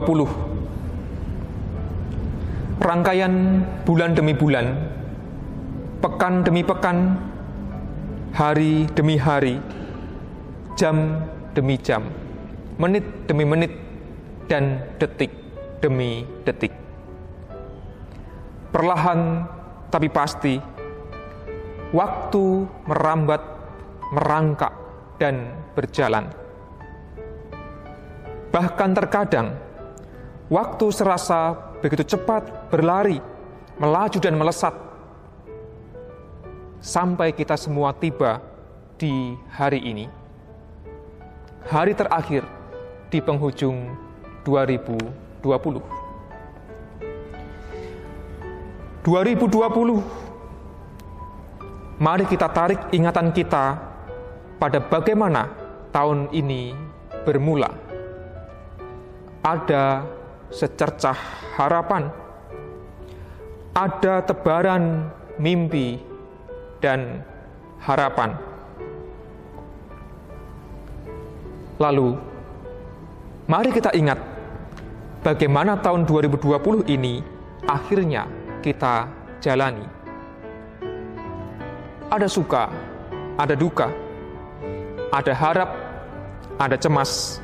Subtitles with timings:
[0.00, 0.28] 2020
[2.82, 4.76] Rangkaian bulan demi bulan
[6.04, 7.16] Pekan demi pekan
[8.36, 9.56] Hari demi hari
[10.76, 11.24] Jam
[11.56, 12.04] demi jam
[12.76, 13.72] Menit demi menit
[14.44, 15.46] Dan detik
[15.80, 16.72] demi detik.
[18.72, 19.46] Perlahan
[19.92, 20.58] tapi pasti
[21.94, 23.40] Waktu merambat,
[24.10, 24.74] merangkak,
[25.22, 26.28] dan berjalan.
[28.50, 29.54] Bahkan terkadang,
[30.46, 33.20] waktu serasa begitu cepat berlari,
[33.78, 34.74] melaju dan melesat,
[36.78, 38.38] sampai kita semua tiba
[38.96, 40.06] di hari ini.
[41.66, 42.46] Hari terakhir
[43.10, 43.90] di penghujung
[44.46, 45.82] 2020.
[49.02, 50.02] 2020,
[51.98, 53.78] mari kita tarik ingatan kita
[54.58, 55.50] pada bagaimana
[55.90, 56.74] tahun ini
[57.26, 57.70] bermula
[59.46, 60.02] ada
[60.50, 61.16] secercah
[61.56, 62.10] harapan,
[63.76, 66.00] ada tebaran mimpi
[66.80, 67.20] dan
[67.82, 68.32] harapan.
[71.76, 72.16] Lalu,
[73.44, 74.16] mari kita ingat
[75.20, 77.20] bagaimana tahun 2020 ini
[77.68, 78.24] akhirnya
[78.64, 79.12] kita
[79.44, 79.84] jalani.
[82.08, 82.72] Ada suka,
[83.36, 83.92] ada duka,
[85.12, 85.70] ada harap,
[86.56, 87.42] ada cemas,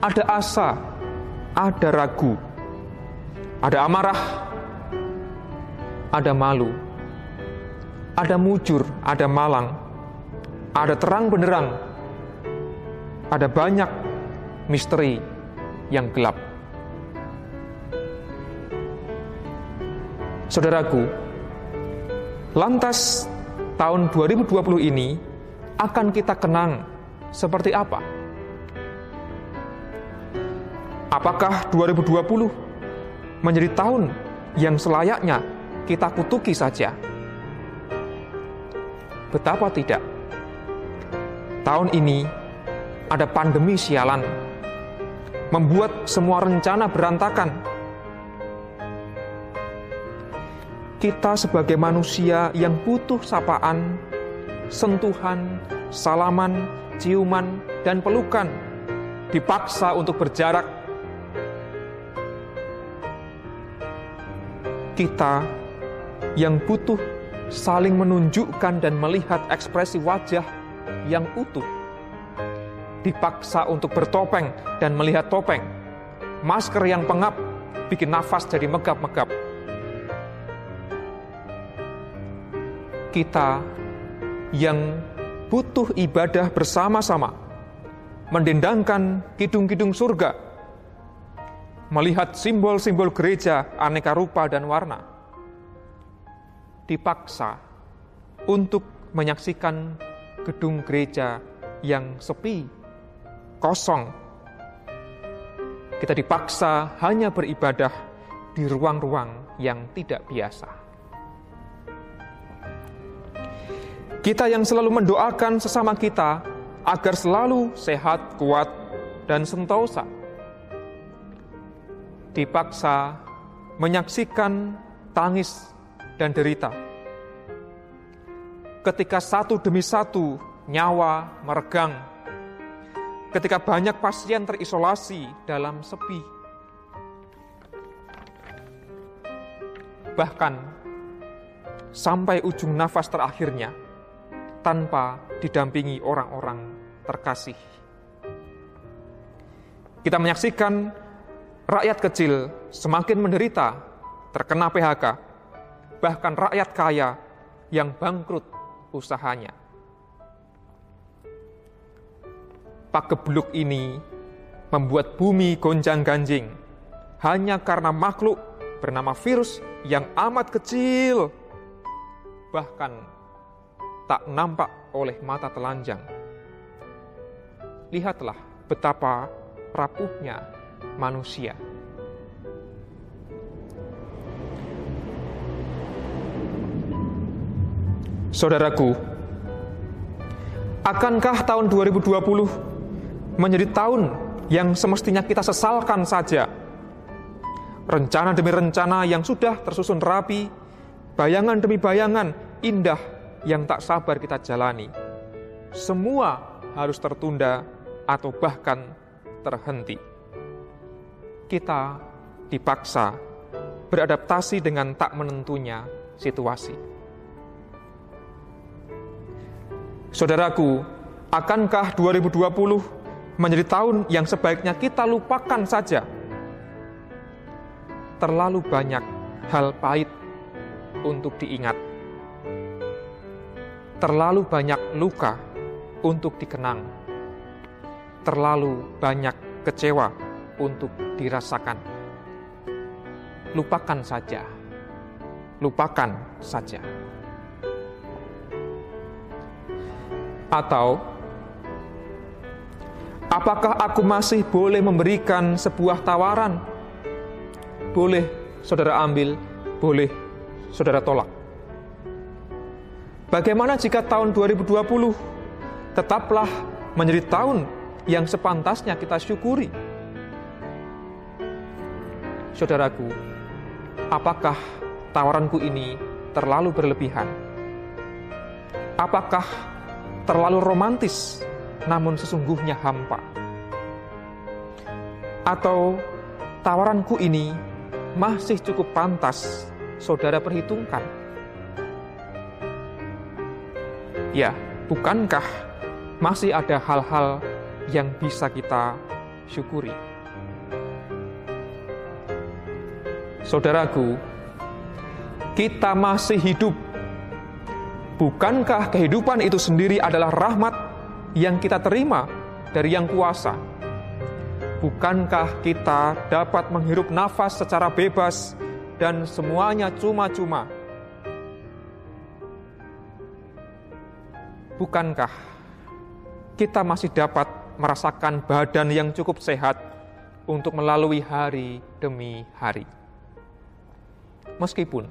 [0.00, 0.91] ada asa,
[1.52, 2.32] ada ragu,
[3.60, 4.20] ada amarah,
[6.08, 6.72] ada malu,
[8.16, 9.76] ada mujur, ada malang,
[10.72, 11.76] ada terang benderang,
[13.28, 13.88] ada banyak
[14.72, 15.20] misteri
[15.92, 16.40] yang gelap.
[20.48, 21.08] Saudaraku,
[22.56, 23.28] lantas
[23.76, 25.16] tahun 2020 ini
[25.80, 26.84] akan kita kenang
[27.32, 28.21] seperti apa?
[31.22, 32.50] Apakah 2020
[33.46, 34.10] menjadi tahun
[34.58, 35.38] yang selayaknya
[35.86, 36.90] kita kutuki saja?
[39.30, 40.02] Betapa tidak.
[41.62, 42.26] Tahun ini
[43.06, 44.18] ada pandemi sialan,
[45.54, 47.54] membuat semua rencana berantakan.
[50.98, 53.94] Kita sebagai manusia yang butuh sapaan,
[54.74, 55.62] sentuhan,
[55.94, 56.66] salaman,
[56.98, 58.50] ciuman, dan pelukan
[59.30, 60.81] dipaksa untuk berjarak
[64.92, 65.40] kita
[66.36, 67.00] yang butuh
[67.52, 70.44] saling menunjukkan dan melihat ekspresi wajah
[71.08, 71.64] yang utuh,
[73.04, 75.60] dipaksa untuk bertopeng dan melihat topeng,
[76.44, 77.36] masker yang pengap
[77.92, 79.28] bikin nafas jadi megap-megap.
[83.12, 83.60] Kita
[84.56, 84.96] yang
[85.52, 87.36] butuh ibadah bersama-sama,
[88.32, 90.51] mendendangkan kidung-kidung surga,
[91.92, 95.04] melihat simbol-simbol gereja aneka rupa dan warna,
[96.88, 97.60] dipaksa
[98.48, 100.00] untuk menyaksikan
[100.40, 101.36] gedung gereja
[101.84, 102.64] yang sepi,
[103.60, 104.08] kosong.
[106.00, 107.92] Kita dipaksa hanya beribadah
[108.56, 110.68] di ruang-ruang yang tidak biasa.
[114.24, 116.40] Kita yang selalu mendoakan sesama kita
[116.88, 118.70] agar selalu sehat, kuat,
[119.28, 120.21] dan sentosa
[122.32, 123.16] dipaksa
[123.76, 124.76] menyaksikan
[125.12, 125.72] tangis
[126.16, 126.72] dan derita.
[128.82, 131.94] Ketika satu demi satu nyawa meregang,
[133.30, 136.20] ketika banyak pasien terisolasi dalam sepi,
[140.18, 140.58] bahkan
[141.94, 143.70] sampai ujung nafas terakhirnya
[144.64, 146.58] tanpa didampingi orang-orang
[147.06, 147.58] terkasih.
[150.02, 150.90] kita menyaksikan
[151.72, 153.80] rakyat kecil semakin menderita,
[154.36, 155.04] terkena PHK,
[156.04, 157.08] bahkan rakyat kaya
[157.72, 158.44] yang bangkrut
[158.92, 159.56] usahanya.
[162.92, 163.96] Pagebluk ini
[164.68, 166.52] membuat bumi gonjang-ganjing
[167.24, 168.36] hanya karena makhluk
[168.84, 171.32] bernama virus yang amat kecil,
[172.52, 173.00] bahkan
[174.04, 176.04] tak nampak oleh mata telanjang.
[177.88, 178.36] Lihatlah
[178.68, 179.32] betapa
[179.72, 180.61] rapuhnya
[180.96, 181.56] manusia.
[188.32, 188.96] Saudaraku,
[190.82, 194.02] akankah tahun 2020 menjadi tahun
[194.48, 196.48] yang semestinya kita sesalkan saja?
[197.84, 200.48] Rencana demi rencana yang sudah tersusun rapi,
[201.12, 202.32] bayangan demi bayangan
[202.64, 202.98] indah
[203.44, 204.88] yang tak sabar kita jalani.
[205.76, 207.66] Semua harus tertunda
[208.08, 208.96] atau bahkan
[209.44, 210.11] terhenti.
[211.52, 212.00] Kita
[212.48, 213.12] dipaksa
[213.92, 215.84] beradaptasi dengan tak menentunya
[216.16, 216.72] situasi.
[220.16, 220.80] Saudaraku,
[221.28, 226.08] akankah 2020 menjadi tahun yang sebaiknya kita lupakan saja?
[228.16, 229.04] Terlalu banyak
[229.52, 230.08] hal pahit
[231.04, 231.76] untuk diingat.
[234.00, 235.36] Terlalu banyak luka
[236.00, 237.02] untuk dikenang
[238.22, 239.34] terlalu banyak
[239.66, 240.14] kecewa
[240.62, 241.74] untuk dirasakan.
[243.52, 244.46] Lupakan saja,
[245.58, 246.80] lupakan saja.
[250.48, 251.02] Atau,
[253.26, 256.62] apakah aku masih boleh memberikan sebuah tawaran?
[257.92, 258.24] Boleh
[258.64, 259.36] saudara ambil,
[259.82, 260.08] boleh
[260.72, 261.28] saudara tolak.
[263.28, 264.76] Bagaimana jika tahun 2020
[265.96, 266.48] tetaplah
[266.96, 267.64] menjadi tahun
[268.04, 269.91] yang sepantasnya kita syukuri.
[272.52, 273.08] Saudaraku,
[274.12, 274.56] apakah
[275.16, 275.96] tawaranku ini
[276.36, 277.24] terlalu berlebihan?
[279.00, 279.44] Apakah
[280.28, 281.40] terlalu romantis
[281.88, 283.16] namun sesungguhnya hampa?
[285.48, 285.96] Atau
[286.60, 287.56] tawaranku ini
[288.20, 289.64] masih cukup pantas
[289.96, 291.00] saudara perhitungkan?
[294.36, 294.52] Ya,
[294.92, 295.44] bukankah
[296.20, 297.40] masih ada hal-hal
[297.88, 298.92] yang bisa kita
[299.48, 300.11] syukuri.
[303.42, 304.14] Saudaraku,
[305.58, 306.74] kita masih hidup.
[308.22, 310.74] Bukankah kehidupan itu sendiri adalah rahmat
[311.34, 312.30] yang kita terima
[312.70, 313.54] dari Yang Kuasa?
[314.78, 318.54] Bukankah kita dapat menghirup nafas secara bebas
[319.02, 320.70] dan semuanya cuma-cuma?
[324.78, 325.30] Bukankah
[326.54, 329.78] kita masih dapat merasakan badan yang cukup sehat
[330.46, 333.01] untuk melalui hari demi hari.
[334.60, 335.08] Meskipun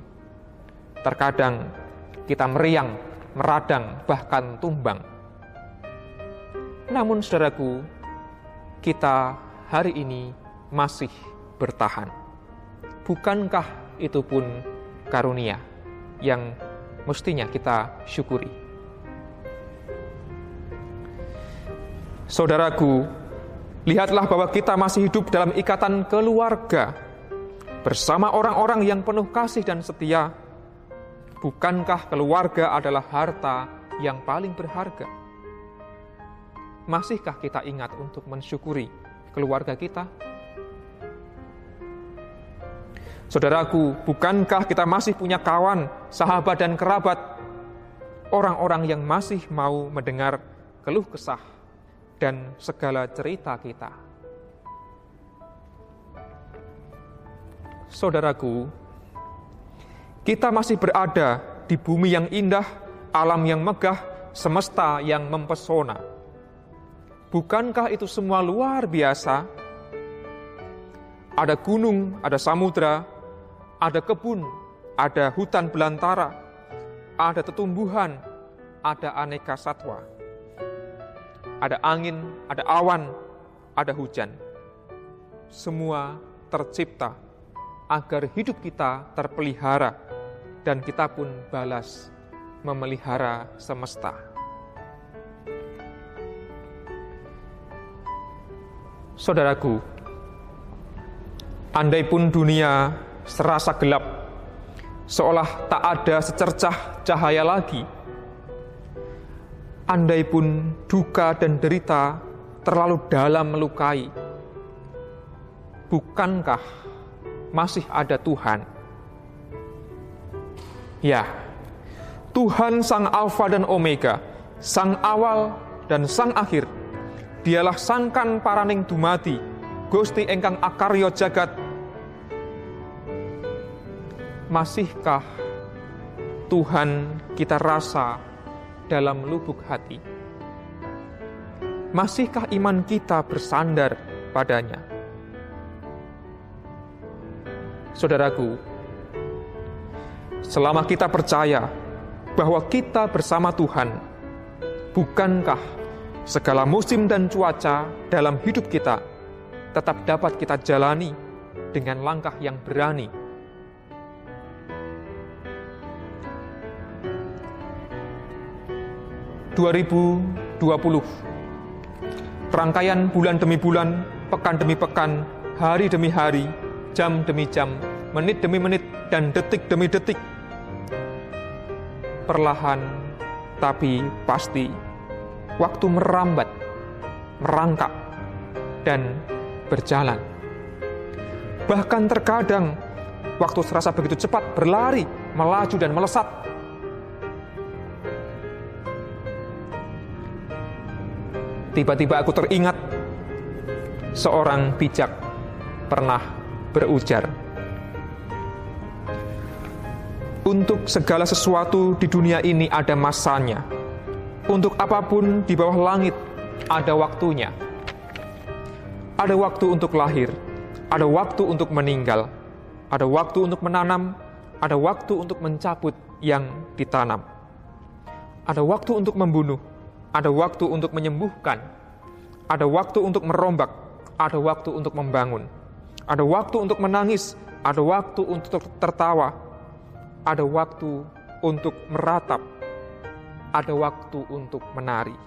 [1.01, 1.69] terkadang
[2.29, 2.95] kita meriang,
[3.33, 5.01] meradang, bahkan tumbang.
[6.91, 7.81] Namun saudaraku,
[8.83, 9.37] kita
[9.71, 10.35] hari ini
[10.69, 11.11] masih
[11.57, 12.11] bertahan.
[13.07, 14.43] Bukankah itu pun
[15.09, 15.59] karunia
[16.19, 16.53] yang
[17.07, 18.49] mestinya kita syukuri?
[22.31, 23.03] Saudaraku,
[23.83, 26.95] lihatlah bahwa kita masih hidup dalam ikatan keluarga
[27.81, 30.29] bersama orang-orang yang penuh kasih dan setia.
[31.41, 33.65] Bukankah keluarga adalah harta
[33.97, 35.09] yang paling berharga?
[36.85, 38.85] Masihkah kita ingat untuk mensyukuri
[39.33, 40.05] keluarga kita?
[43.25, 47.17] Saudaraku, bukankah kita masih punya kawan, sahabat, dan kerabat,
[48.29, 50.37] orang-orang yang masih mau mendengar
[50.83, 51.39] keluh kesah
[52.19, 54.10] dan segala cerita kita.
[57.91, 58.71] Saudaraku,
[60.23, 62.63] kita masih berada di bumi yang indah,
[63.11, 65.99] alam yang megah, semesta yang mempesona.
[67.27, 69.43] Bukankah itu semua luar biasa?
[71.35, 73.03] Ada gunung, ada samudra,
[73.75, 74.47] ada kebun,
[74.95, 76.31] ada hutan belantara,
[77.19, 78.15] ada tetumbuhan,
[78.79, 80.11] ada aneka satwa
[81.61, 83.13] ada angin, ada awan,
[83.77, 84.33] ada hujan.
[85.53, 86.17] Semua
[86.49, 87.13] tercipta
[87.91, 89.99] agar hidup kita terpelihara
[90.63, 92.07] dan kita pun balas
[92.63, 94.15] memelihara semesta.
[99.19, 99.83] Saudaraku,
[101.75, 102.95] andai pun dunia
[103.27, 104.01] serasa gelap,
[105.03, 107.83] seolah tak ada secercah cahaya lagi,
[109.91, 112.23] andai pun duka dan derita
[112.63, 114.07] terlalu dalam melukai,
[115.91, 116.81] bukankah
[117.51, 118.63] masih ada Tuhan?
[121.03, 121.27] Ya,
[122.31, 124.23] Tuhan Sang Alfa dan Omega,
[124.63, 125.51] Sang Awal
[125.91, 126.63] dan Sang Akhir.
[127.41, 129.35] Dialah sangkan paraning dumati,
[129.89, 131.51] Gusti engkang akaryo jagat.
[134.45, 135.25] Masihkah
[136.51, 138.21] Tuhan kita rasa
[138.85, 139.97] dalam lubuk hati?
[141.91, 143.97] Masihkah iman kita bersandar
[144.31, 144.90] padanya?
[148.01, 148.57] Saudaraku,
[150.41, 151.69] selama kita percaya
[152.33, 153.93] bahwa kita bersama Tuhan,
[154.97, 155.61] bukankah
[156.25, 158.97] segala musim dan cuaca dalam hidup kita
[159.77, 161.13] tetap dapat kita jalani
[161.69, 163.05] dengan langkah yang berani.
[169.53, 170.57] ...2020...
[172.49, 174.01] ...rangkaian bulan demi bulan...
[174.31, 175.21] ...pekan demi pekan...
[175.59, 176.47] ...hari demi hari...
[176.95, 177.90] ...jam demi jam...
[178.11, 178.83] ...menit demi menit...
[179.07, 180.19] ...dan detik demi detik...
[182.27, 182.79] ...perlahan...
[183.59, 184.67] ...tapi pasti
[185.61, 186.49] waktu merambat,
[187.45, 187.93] merangkak,
[188.81, 189.13] dan
[189.69, 190.17] berjalan.
[191.69, 192.73] Bahkan terkadang
[193.37, 195.05] waktu serasa begitu cepat berlari,
[195.37, 196.27] melaju dan melesat.
[201.71, 202.75] Tiba-tiba aku teringat
[204.11, 205.07] seorang bijak
[205.87, 206.19] pernah
[206.75, 207.23] berujar,
[210.51, 213.63] "Untuk segala sesuatu di dunia ini ada masanya."
[214.51, 216.11] Untuk apa pun di bawah langit
[216.67, 217.55] ada waktunya.
[219.15, 220.27] Ada waktu untuk lahir,
[220.91, 222.27] ada waktu untuk meninggal,
[222.91, 224.11] ada waktu untuk menanam,
[224.59, 227.23] ada waktu untuk mencabut yang ditanam.
[228.43, 229.61] Ada waktu untuk membunuh,
[230.11, 231.63] ada waktu untuk menyembuhkan,
[232.51, 233.71] ada waktu untuk merombak,
[234.19, 235.47] ada waktu untuk membangun,
[236.09, 239.31] ada waktu untuk menangis, ada waktu untuk tertawa,
[240.21, 241.01] ada waktu
[241.41, 242.41] untuk meratap,
[243.57, 245.17] ada waktu untuk menari.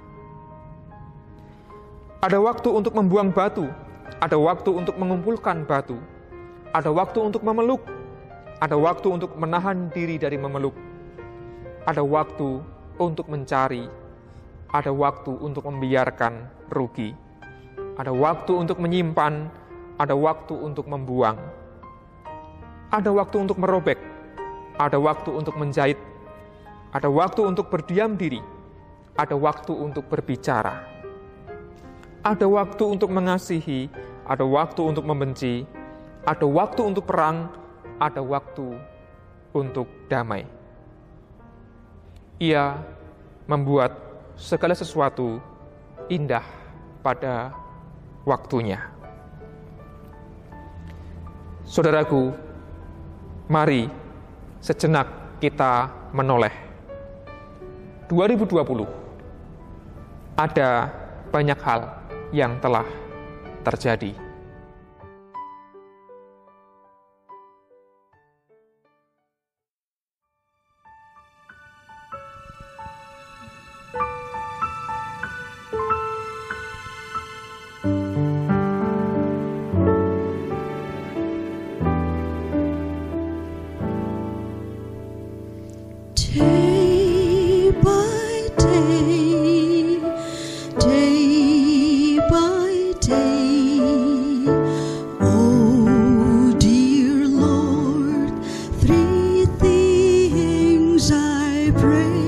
[2.23, 3.67] Ada waktu untuk membuang batu,
[4.23, 5.99] ada waktu untuk mengumpulkan batu,
[6.71, 7.83] ada waktu untuk memeluk,
[8.63, 10.79] ada waktu untuk menahan diri dari memeluk,
[11.91, 12.63] ada waktu
[12.97, 13.91] untuk mencari,
[14.71, 17.13] ada waktu untuk membiarkan rugi,
[17.99, 19.51] ada waktu untuk menyimpan,
[19.99, 21.37] ada waktu untuk membuang,
[22.95, 24.14] ada waktu untuk merobek,
[24.79, 25.99] ada waktu untuk menjahit,
[26.91, 28.43] ada waktu untuk berdiam diri,
[29.15, 30.83] ada waktu untuk berbicara,
[32.27, 33.87] ada waktu untuk mengasihi,
[34.27, 35.63] ada waktu untuk membenci,
[36.27, 37.53] ada waktu untuk perang,
[38.03, 38.75] ada waktu
[39.55, 40.43] untuk damai.
[42.43, 42.75] Ia
[43.47, 43.95] membuat
[44.35, 45.39] segala sesuatu
[46.11, 46.43] indah
[47.05, 47.55] pada
[48.27, 48.91] waktunya.
[51.65, 52.35] Saudaraku,
[53.49, 54.04] mari
[54.65, 56.57] sejenak kita menoleh
[58.09, 60.89] 2020 ada
[61.29, 61.81] banyak hal
[62.33, 62.89] yang telah
[63.61, 64.24] terjadi.
[101.77, 102.24] dream.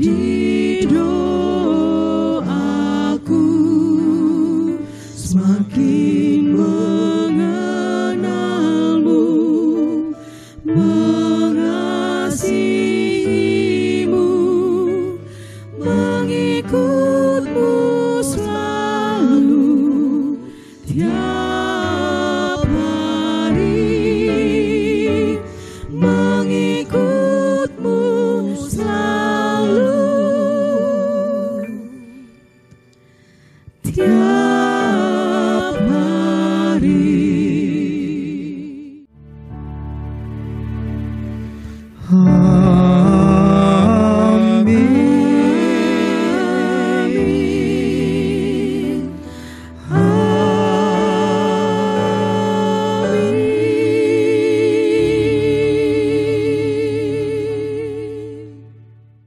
[0.00, 0.29] dear.